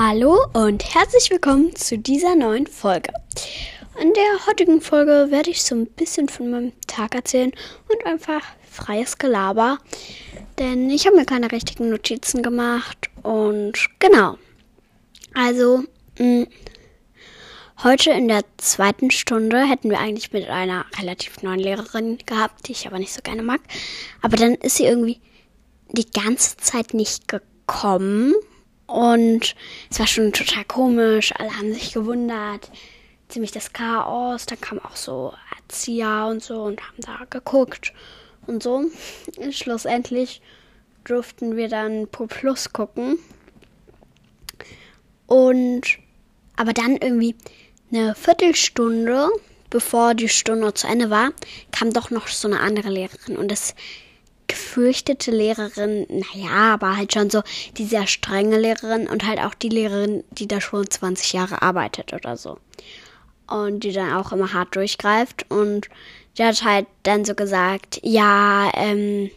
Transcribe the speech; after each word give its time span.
Hallo 0.00 0.38
und 0.52 0.94
herzlich 0.94 1.28
willkommen 1.28 1.74
zu 1.74 1.98
dieser 1.98 2.36
neuen 2.36 2.68
Folge. 2.68 3.12
In 4.00 4.12
der 4.12 4.46
heutigen 4.46 4.80
Folge 4.80 5.26
werde 5.30 5.50
ich 5.50 5.64
so 5.64 5.74
ein 5.74 5.88
bisschen 5.88 6.28
von 6.28 6.52
meinem 6.52 6.72
Tag 6.86 7.16
erzählen 7.16 7.50
und 7.88 8.06
einfach 8.06 8.42
freies 8.70 9.18
Gelaber, 9.18 9.78
denn 10.56 10.88
ich 10.88 11.04
habe 11.04 11.16
mir 11.16 11.24
keine 11.24 11.50
richtigen 11.50 11.90
Notizen 11.90 12.44
gemacht 12.44 13.10
und 13.24 13.72
genau. 13.98 14.38
Also, 15.34 15.82
mh, 16.16 16.46
heute 17.82 18.12
in 18.12 18.28
der 18.28 18.44
zweiten 18.56 19.10
Stunde 19.10 19.68
hätten 19.68 19.90
wir 19.90 19.98
eigentlich 19.98 20.32
mit 20.32 20.48
einer 20.48 20.86
relativ 20.96 21.42
neuen 21.42 21.58
Lehrerin 21.58 22.18
gehabt, 22.24 22.68
die 22.68 22.72
ich 22.72 22.86
aber 22.86 23.00
nicht 23.00 23.14
so 23.14 23.20
gerne 23.20 23.42
mag. 23.42 23.62
Aber 24.22 24.36
dann 24.36 24.54
ist 24.54 24.76
sie 24.76 24.84
irgendwie 24.84 25.20
die 25.90 26.08
ganze 26.08 26.56
Zeit 26.58 26.94
nicht 26.94 27.26
gekommen 27.26 28.36
und 28.88 29.54
es 29.90 29.98
war 30.00 30.06
schon 30.06 30.32
total 30.32 30.64
komisch. 30.64 31.32
Alle 31.38 31.54
haben 31.56 31.74
sich 31.74 31.92
gewundert. 31.92 32.70
Ziemlich 33.28 33.52
das 33.52 33.74
Chaos. 33.74 34.46
Da 34.46 34.56
kamen 34.56 34.80
auch 34.82 34.96
so 34.96 35.34
Erzieher 35.56 36.26
und 36.30 36.42
so 36.42 36.62
und 36.62 36.80
haben 36.80 37.00
da 37.02 37.26
geguckt 37.28 37.92
und 38.46 38.62
so. 38.62 38.90
Und 39.36 39.54
schlussendlich 39.54 40.40
durften 41.04 41.56
wir 41.56 41.68
dann 41.68 42.08
Pro 42.08 42.26
Plus 42.26 42.72
gucken. 42.72 43.18
Und 45.26 45.98
aber 46.56 46.72
dann 46.72 46.96
irgendwie 46.96 47.36
eine 47.92 48.14
Viertelstunde, 48.14 49.28
bevor 49.68 50.14
die 50.14 50.30
Stunde 50.30 50.72
zu 50.72 50.86
Ende 50.86 51.10
war, 51.10 51.32
kam 51.72 51.92
doch 51.92 52.08
noch 52.10 52.26
so 52.28 52.48
eine 52.48 52.60
andere 52.60 52.88
Lehrerin. 52.88 53.36
Und 53.36 53.50
das 53.50 53.74
gefürchtete 54.48 55.30
Lehrerin, 55.30 56.06
naja, 56.08 56.74
aber 56.74 56.96
halt 56.96 57.12
schon 57.12 57.30
so 57.30 57.42
die 57.76 57.84
sehr 57.84 58.06
strenge 58.06 58.58
Lehrerin 58.58 59.06
und 59.08 59.26
halt 59.26 59.38
auch 59.38 59.54
die 59.54 59.68
Lehrerin, 59.68 60.24
die 60.30 60.48
da 60.48 60.60
schon 60.60 60.90
20 60.90 61.32
Jahre 61.34 61.62
arbeitet 61.62 62.12
oder 62.12 62.36
so. 62.36 62.58
Und 63.46 63.84
die 63.84 63.92
dann 63.92 64.12
auch 64.12 64.32
immer 64.32 64.52
hart 64.52 64.74
durchgreift. 64.74 65.46
Und 65.50 65.88
die 66.36 66.44
hat 66.44 66.64
halt 66.64 66.86
dann 67.04 67.24
so 67.24 67.34
gesagt, 67.34 68.00
ja, 68.02 68.70
ähm, 68.74 69.30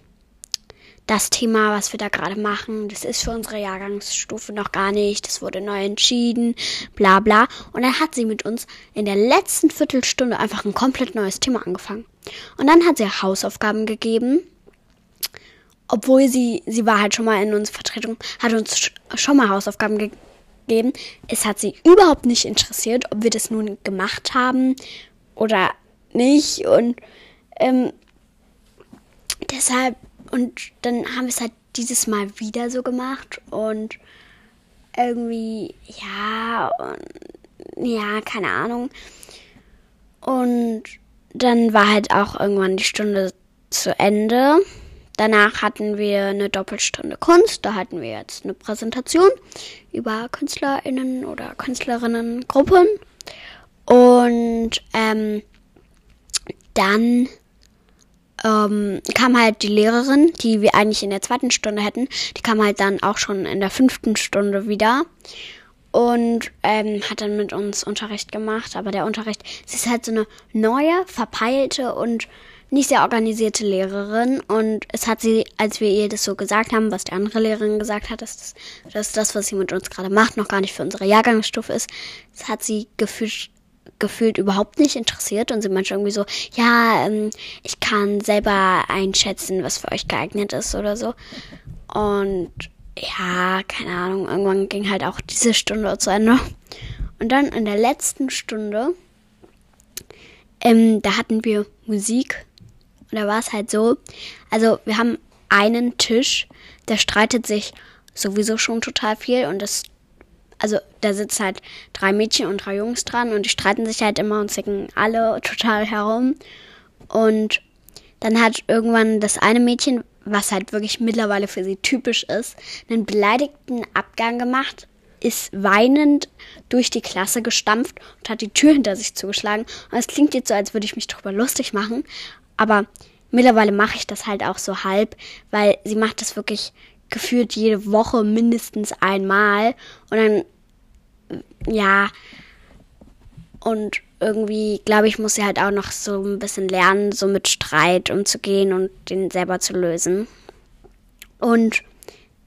das 1.08 1.30
Thema, 1.30 1.76
was 1.76 1.92
wir 1.94 1.98
da 1.98 2.08
gerade 2.08 2.40
machen, 2.40 2.88
das 2.88 3.04
ist 3.04 3.24
für 3.24 3.32
unsere 3.32 3.58
Jahrgangsstufe 3.58 4.54
noch 4.54 4.72
gar 4.72 4.92
nicht, 4.92 5.28
das 5.28 5.42
wurde 5.42 5.60
neu 5.60 5.84
entschieden, 5.84 6.56
bla 6.96 7.20
bla. 7.20 7.48
Und 7.74 7.82
dann 7.82 8.00
hat 8.00 8.16
sie 8.16 8.26
mit 8.26 8.46
uns 8.46 8.68
in 8.94 9.06
der 9.06 9.16
letzten 9.16 9.72
Viertelstunde 9.72 10.40
einfach 10.40 10.64
ein 10.64 10.74
komplett 10.74 11.16
neues 11.16 11.40
Thema 11.40 11.66
angefangen. 11.66 12.06
Und 12.58 12.68
dann 12.68 12.86
hat 12.86 12.98
sie 12.98 13.08
Hausaufgaben 13.08 13.86
gegeben 13.86 14.42
obwohl 15.92 16.28
sie, 16.30 16.64
sie 16.66 16.86
war 16.86 17.02
halt 17.02 17.14
schon 17.14 17.26
mal 17.26 17.44
in 17.44 17.54
unserer 17.54 17.76
Vertretung, 17.76 18.18
hat 18.40 18.54
uns 18.54 18.92
schon 19.16 19.38
mal 19.38 19.50
Hausaufgaben 19.50 19.98
gegeben. 19.98 20.94
Es 21.28 21.46
hat 21.46 21.60
sie 21.60 21.76
überhaupt 21.86 22.26
nicht 22.26 22.46
interessiert, 22.46 23.06
ob 23.12 23.24
wir 23.24 23.30
das 23.30 23.52
nun 23.52 23.78
gemacht 23.84 24.34
haben 24.34 24.76
oder 25.36 25.72
nicht. 26.14 26.66
Und 26.66 26.96
ähm, 27.60 27.92
deshalb, 29.52 29.98
und 30.32 30.72
dann 30.82 31.06
haben 31.16 31.24
wir 31.24 31.30
es 31.30 31.42
halt 31.42 31.52
dieses 31.76 32.08
Mal 32.08 32.40
wieder 32.40 32.70
so 32.70 32.84
gemacht 32.84 33.42
und 33.50 34.00
irgendwie, 34.96 35.76
ja, 35.88 36.72
und, 36.80 37.86
ja, 37.86 38.22
keine 38.22 38.48
Ahnung. 38.48 38.90
Und 40.22 40.84
dann 41.34 41.74
war 41.74 41.90
halt 41.92 42.12
auch 42.12 42.40
irgendwann 42.40 42.78
die 42.78 42.84
Stunde 42.86 43.34
zu 43.70 43.98
Ende. 44.00 44.60
Danach 45.22 45.62
hatten 45.62 46.00
wir 46.00 46.26
eine 46.26 46.50
Doppelstunde 46.50 47.16
Kunst. 47.16 47.64
Da 47.64 47.76
hatten 47.76 48.02
wir 48.02 48.10
jetzt 48.10 48.44
eine 48.44 48.56
Präsentation 48.56 49.30
über 49.92 50.28
KünstlerInnen 50.32 51.26
oder 51.26 51.54
Künstlerinnengruppen. 51.54 52.88
Und 53.86 54.82
ähm, 54.96 55.44
dann 56.74 57.30
ähm, 58.44 59.02
kam 59.14 59.40
halt 59.40 59.62
die 59.62 59.68
Lehrerin, 59.68 60.34
die 60.42 60.62
wir 60.62 60.74
eigentlich 60.74 61.04
in 61.04 61.12
der 61.12 61.22
zweiten 61.22 61.52
Stunde 61.52 61.84
hätten. 61.84 62.08
Die 62.36 62.42
kam 62.42 62.60
halt 62.60 62.80
dann 62.80 63.04
auch 63.04 63.20
schon 63.20 63.46
in 63.46 63.60
der 63.60 63.70
fünften 63.70 64.16
Stunde 64.16 64.68
wieder 64.68 65.04
und 65.92 66.52
ähm, 66.64 67.00
hat 67.08 67.22
dann 67.22 67.38
mit 67.38 67.54
uns 67.54 67.84
Unterricht 67.84 68.32
gemacht. 68.32 68.76
Aber 68.76 68.90
der 68.90 69.06
Unterricht, 69.06 69.44
sie 69.68 69.76
ist 69.76 69.88
halt 69.88 70.04
so 70.04 70.14
eine 70.14 70.26
neue, 70.52 71.06
verpeilte 71.06 71.94
und 71.94 72.28
nicht 72.72 72.88
sehr 72.88 73.02
organisierte 73.02 73.66
Lehrerin 73.66 74.40
und 74.48 74.86
es 74.94 75.06
hat 75.06 75.20
sie, 75.20 75.44
als 75.58 75.82
wir 75.82 75.90
ihr 75.90 76.08
das 76.08 76.24
so 76.24 76.36
gesagt 76.36 76.72
haben, 76.72 76.90
was 76.90 77.04
die 77.04 77.12
andere 77.12 77.42
Lehrerin 77.42 77.80
gesagt 77.80 78.10
hat, 78.10 78.22
dass 78.22 78.38
das, 78.38 78.54
dass 78.94 79.12
das 79.12 79.36
was 79.36 79.48
sie 79.48 79.56
mit 79.56 79.74
uns 79.74 79.90
gerade 79.90 80.10
macht, 80.10 80.38
noch 80.38 80.48
gar 80.48 80.62
nicht 80.62 80.74
für 80.74 80.84
unsere 80.84 81.06
Jahrgangsstufe 81.06 81.74
ist, 81.74 81.90
das 82.32 82.48
hat 82.48 82.64
sie 82.64 82.88
gefühlt, 82.96 83.50
gefühlt 84.00 84.38
überhaupt 84.38 84.80
nicht 84.80 84.96
interessiert 84.96 85.52
und 85.52 85.62
sie 85.62 85.68
meinte 85.68 85.94
irgendwie 85.94 86.12
so, 86.12 86.24
ja, 86.54 87.06
ähm, 87.06 87.30
ich 87.62 87.82
kann 87.82 88.22
selber 88.22 88.86
einschätzen, 88.88 89.64
was 89.64 89.78
für 89.78 89.92
euch 89.92 90.08
geeignet 90.08 90.54
ist 90.54 90.74
oder 90.74 90.96
so. 90.96 91.14
Und 91.94 92.52
ja, 92.98 93.64
keine 93.68 93.92
Ahnung, 93.92 94.30
irgendwann 94.30 94.70
ging 94.70 94.90
halt 94.90 95.04
auch 95.04 95.20
diese 95.20 95.54
Stunde 95.54 95.98
zu 95.98 96.10
Ende. 96.10 96.40
Und 97.20 97.30
dann 97.30 97.48
in 97.48 97.66
der 97.66 97.78
letzten 97.78 98.30
Stunde, 98.30 98.94
ähm, 100.62 101.02
da 101.02 101.18
hatten 101.18 101.44
wir 101.44 101.66
Musik 101.86 102.46
und 103.12 103.20
da 103.20 103.28
war 103.28 103.40
es 103.40 103.54
halt 103.54 103.70
so, 103.70 103.98
also 104.50 104.80
wir 104.86 104.98
haben 104.98 105.18
einen 105.50 105.98
Tisch, 105.98 106.48
der 106.88 106.98
streitet 106.98 107.46
sich 107.46 107.74
sowieso 108.14 108.58
schon 108.58 108.82
total 108.82 109.16
viel 109.16 109.46
und 109.46 109.62
das, 109.62 109.84
also 110.60 110.78
da 111.02 111.14
sitzen 111.14 111.46
halt 111.46 111.62
drei 111.94 112.14
Mädchen 112.14 112.48
und 112.48 112.66
drei 112.66 112.78
Jungs 112.78 113.04
dran 113.06 113.34
und 113.34 113.46
die 113.46 113.50
streiten 113.50 113.86
sich 113.86 114.02
halt 114.02 114.20
immer 114.20 114.40
und 114.40 114.52
zicken 114.52 114.88
alle 114.96 115.40
total 115.42 115.86
herum. 115.86 116.36
Und 117.08 117.62
dann 118.22 118.42
hat 118.42 118.64
irgendwann 118.68 119.20
das 119.20 119.38
eine 119.38 119.60
Mädchen, 119.60 120.04
was 120.24 120.52
halt 120.52 120.72
wirklich 120.72 121.00
mittlerweile 121.00 121.48
für 121.48 121.64
sie 121.64 121.78
typisch 121.78 122.24
ist, 122.24 122.56
einen 122.90 123.06
beleidigten 123.06 123.84
Abgang 123.94 124.38
gemacht, 124.38 124.88
ist 125.20 125.52
weinend 125.54 126.30
durch 126.70 126.90
die 126.90 127.02
Klasse 127.02 127.42
gestampft 127.42 128.00
und 128.20 128.30
hat 128.30 128.42
die 128.42 128.50
Tür 128.50 128.74
hinter 128.74 128.96
sich 128.96 129.16
zugeschlagen. 129.16 129.66
Und 129.92 129.98
es 129.98 130.08
klingt 130.08 130.34
jetzt 130.34 130.48
so, 130.48 130.54
als 130.54 130.74
würde 130.74 130.86
ich 130.86 130.96
mich 130.96 131.08
darüber 131.08 131.32
lustig 131.32 131.74
machen. 131.74 132.04
Aber 132.62 132.86
mittlerweile 133.32 133.72
mache 133.72 133.96
ich 133.96 134.06
das 134.06 134.28
halt 134.28 134.44
auch 134.44 134.60
so 134.60 134.84
halb, 134.84 135.16
weil 135.50 135.80
sie 135.84 135.96
macht 135.96 136.22
das 136.22 136.36
wirklich 136.36 136.74
gefühlt 137.10 137.56
jede 137.56 137.92
Woche 137.92 138.24
mindestens 138.24 138.94
einmal. 139.02 139.74
Und 140.12 140.18
dann, 140.18 141.42
ja, 141.66 142.10
und 143.62 144.02
irgendwie, 144.20 144.80
glaube 144.86 145.08
ich, 145.08 145.18
muss 145.18 145.34
sie 145.34 145.44
halt 145.44 145.58
auch 145.58 145.72
noch 145.72 145.90
so 145.90 146.22
ein 146.22 146.38
bisschen 146.38 146.68
lernen, 146.68 147.12
so 147.14 147.26
mit 147.26 147.48
Streit 147.48 148.12
umzugehen 148.12 148.74
und 148.74 148.92
den 149.10 149.32
selber 149.32 149.60
zu 149.60 149.74
lösen. 149.74 150.28
Und 151.40 151.82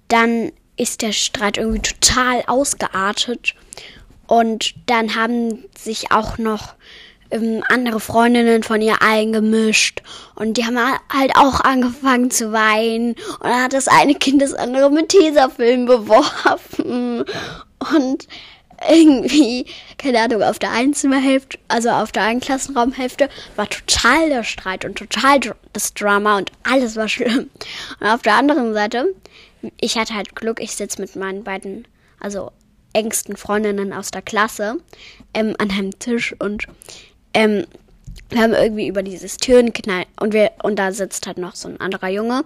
dann 0.06 0.52
ist 0.76 1.02
der 1.02 1.10
Streit 1.10 1.58
irgendwie 1.58 1.82
total 1.82 2.44
ausgeartet. 2.46 3.56
Und 4.28 4.76
dann 4.86 5.16
haben 5.16 5.64
sich 5.76 6.12
auch 6.12 6.38
noch 6.38 6.74
ähm, 7.34 7.62
andere 7.68 8.00
Freundinnen 8.00 8.62
von 8.62 8.80
ihr 8.80 9.02
eingemischt. 9.02 10.02
Und 10.34 10.56
die 10.56 10.64
haben 10.64 10.78
halt 10.78 11.36
auch 11.36 11.60
angefangen 11.60 12.30
zu 12.30 12.52
weinen. 12.52 13.12
Und 13.12 13.44
dann 13.44 13.64
hat 13.64 13.72
das 13.72 13.88
eine 13.88 14.14
Kind 14.14 14.40
das 14.40 14.54
andere 14.54 14.90
mit 14.90 15.08
Tesafilm 15.10 15.86
beworfen. 15.86 17.24
Und 17.94 18.28
irgendwie, 18.88 19.66
keine 19.98 20.20
Ahnung, 20.20 20.42
auf 20.42 20.58
der 20.58 20.72
einen 20.72 20.94
Zimmerhälfte, 20.94 21.58
also 21.68 21.90
auf 21.90 22.12
der 22.12 22.24
einen 22.24 22.40
Klassenraumhälfte 22.40 23.28
war 23.56 23.68
total 23.68 24.28
der 24.28 24.44
Streit 24.44 24.84
und 24.84 24.96
total 24.96 25.40
das 25.72 25.94
Drama 25.94 26.38
und 26.38 26.50
alles 26.64 26.96
war 26.96 27.08
schlimm. 27.08 27.50
Und 28.00 28.06
auf 28.06 28.22
der 28.22 28.34
anderen 28.34 28.74
Seite, 28.74 29.14
ich 29.80 29.96
hatte 29.96 30.14
halt 30.14 30.36
Glück, 30.36 30.60
ich 30.60 30.72
sitze 30.72 31.00
mit 31.00 31.16
meinen 31.16 31.44
beiden, 31.44 31.86
also 32.20 32.50
engsten 32.92 33.36
Freundinnen 33.36 33.92
aus 33.92 34.10
der 34.10 34.22
Klasse 34.22 34.78
ähm, 35.34 35.54
an 35.58 35.70
einem 35.70 35.98
Tisch 35.98 36.34
und 36.38 36.66
ähm, 37.34 37.66
wir 38.30 38.40
haben 38.40 38.54
irgendwie 38.54 38.88
über 38.88 39.02
dieses 39.02 39.36
Türenknall 39.36 40.06
und 40.18 40.32
wir 40.32 40.52
und 40.62 40.78
da 40.78 40.92
sitzt 40.92 41.26
halt 41.26 41.38
noch 41.38 41.54
so 41.54 41.68
ein 41.68 41.80
anderer 41.80 42.08
Junge 42.08 42.44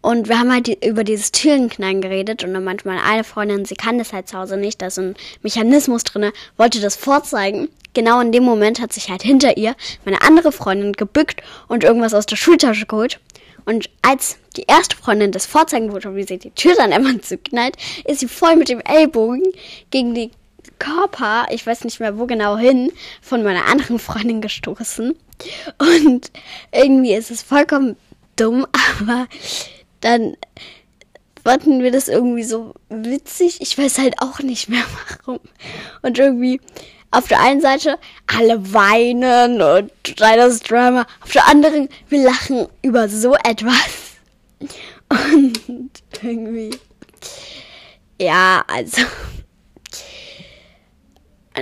und 0.00 0.28
wir 0.28 0.38
haben 0.38 0.52
halt 0.52 0.68
die, 0.68 0.78
über 0.86 1.02
dieses 1.02 1.32
Türenknallen 1.32 2.00
geredet 2.00 2.44
und 2.44 2.54
dann 2.54 2.64
manchmal 2.64 2.98
eine 3.04 3.24
Freundin, 3.24 3.64
sie 3.64 3.74
kann 3.74 3.98
das 3.98 4.12
halt 4.12 4.28
zu 4.28 4.38
Hause 4.38 4.56
nicht, 4.56 4.80
da 4.80 4.86
ist 4.86 4.94
so 4.94 5.02
ein 5.02 5.16
Mechanismus 5.42 6.04
drinne, 6.04 6.32
wollte 6.56 6.80
das 6.80 6.96
vorzeigen. 6.96 7.68
Genau 7.94 8.20
in 8.20 8.30
dem 8.30 8.44
Moment 8.44 8.80
hat 8.80 8.92
sich 8.92 9.10
halt 9.10 9.22
hinter 9.22 9.56
ihr 9.56 9.74
meine 10.04 10.22
andere 10.22 10.52
Freundin 10.52 10.92
gebückt 10.92 11.42
und 11.66 11.82
irgendwas 11.82 12.14
aus 12.14 12.26
der 12.26 12.36
Schultasche 12.36 12.86
geholt. 12.86 13.18
Und 13.64 13.90
als 14.02 14.38
die 14.56 14.64
erste 14.66 14.96
Freundin 14.96 15.32
das 15.32 15.46
vorzeigen 15.46 15.92
wollte, 15.92 16.14
wie 16.14 16.22
sie 16.22 16.38
die 16.38 16.52
Tür 16.52 16.74
dann 16.76 16.92
immer 16.92 17.20
zuknallt, 17.20 17.76
ist 18.04 18.20
sie 18.20 18.28
voll 18.28 18.56
mit 18.56 18.68
dem 18.68 18.80
Ellbogen 18.80 19.42
gegen 19.90 20.14
die 20.14 20.30
Körper, 20.78 21.46
ich 21.50 21.66
weiß 21.66 21.84
nicht 21.84 22.00
mehr 22.00 22.18
wo 22.18 22.26
genau 22.26 22.56
hin, 22.56 22.92
von 23.22 23.42
meiner 23.42 23.66
anderen 23.66 23.98
Freundin 23.98 24.40
gestoßen. 24.40 25.16
Und 25.78 26.30
irgendwie 26.72 27.14
ist 27.14 27.30
es 27.30 27.42
vollkommen 27.42 27.96
dumm, 28.36 28.66
aber 29.00 29.26
dann 30.00 30.36
fanden 31.44 31.82
wir 31.82 31.90
das 31.90 32.08
irgendwie 32.08 32.44
so 32.44 32.74
witzig. 32.88 33.60
Ich 33.60 33.76
weiß 33.78 33.98
halt 33.98 34.20
auch 34.20 34.40
nicht 34.40 34.68
mehr 34.68 34.84
warum. 35.26 35.40
Und 36.02 36.18
irgendwie 36.18 36.60
auf 37.10 37.26
der 37.28 37.40
einen 37.40 37.60
Seite 37.60 37.98
alle 38.26 38.72
weinen 38.72 39.62
und 39.62 39.90
das 40.20 40.60
Drama. 40.60 41.06
Auf 41.22 41.32
der 41.32 41.46
anderen, 41.46 41.88
wir 42.08 42.22
lachen 42.22 42.66
über 42.82 43.08
so 43.08 43.34
etwas. 43.34 44.18
Und 45.08 45.90
irgendwie, 46.22 46.76
ja, 48.20 48.62
also 48.66 49.00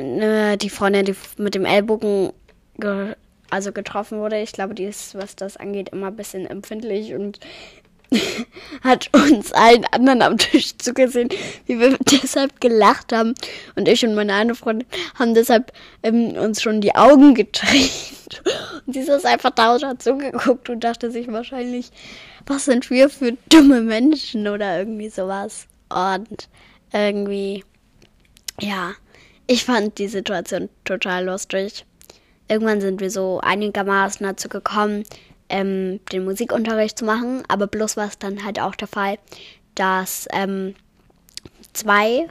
äh, 0.02 0.56
die 0.56 0.70
Freundin, 0.70 1.04
die 1.04 1.16
mit 1.38 1.54
dem 1.54 1.64
Ellbogen 1.64 2.32
ge 2.78 3.14
also 3.48 3.70
getroffen 3.70 4.18
wurde, 4.18 4.40
ich 4.40 4.50
glaube, 4.50 4.74
die 4.74 4.84
ist, 4.84 5.14
was 5.14 5.36
das 5.36 5.56
angeht, 5.56 5.90
immer 5.90 6.08
ein 6.08 6.16
bisschen 6.16 6.46
empfindlich 6.46 7.14
und 7.14 7.38
hat 8.82 9.10
uns 9.12 9.52
allen 9.52 9.84
anderen 9.86 10.22
am 10.22 10.38
Tisch 10.38 10.76
zugesehen, 10.78 11.28
wie 11.66 11.78
wir 11.78 11.96
deshalb 12.10 12.60
gelacht 12.60 13.12
haben. 13.12 13.34
Und 13.74 13.88
ich 13.88 14.04
und 14.04 14.14
meine 14.14 14.34
eine 14.34 14.54
Freundin 14.54 14.88
haben 15.18 15.34
deshalb 15.34 15.72
ähm, 16.02 16.36
uns 16.36 16.62
schon 16.62 16.80
die 16.80 16.94
Augen 16.94 17.34
gedreht. 17.34 18.42
Und 18.86 18.92
sie 18.92 19.00
ist 19.00 19.26
einfach 19.26 19.50
da 19.50 19.74
und 19.74 19.84
hat 19.84 20.02
zugeguckt 20.02 20.68
und 20.68 20.82
dachte 20.82 21.10
sich 21.10 21.26
wahrscheinlich, 21.28 21.90
was 22.46 22.64
sind 22.64 22.90
wir 22.90 23.08
für 23.08 23.36
dumme 23.48 23.80
Menschen 23.80 24.48
oder 24.48 24.78
irgendwie 24.78 25.08
sowas. 25.08 25.66
Und 25.88 26.48
irgendwie, 26.92 27.64
ja, 28.60 28.94
ich 29.46 29.64
fand 29.64 29.98
die 29.98 30.08
Situation 30.08 30.68
total 30.84 31.26
lustig. 31.26 31.84
Irgendwann 32.48 32.80
sind 32.80 33.00
wir 33.00 33.10
so 33.10 33.40
einigermaßen 33.42 34.26
dazu 34.26 34.48
gekommen, 34.48 35.04
ähm, 35.48 36.00
den 36.12 36.24
Musikunterricht 36.24 36.98
zu 36.98 37.04
machen, 37.04 37.42
aber 37.48 37.66
bloß 37.66 37.96
war 37.96 38.06
es 38.06 38.18
dann 38.18 38.44
halt 38.44 38.60
auch 38.60 38.74
der 38.74 38.88
Fall, 38.88 39.18
dass 39.74 40.28
ähm, 40.32 40.74
zwei, 41.72 42.28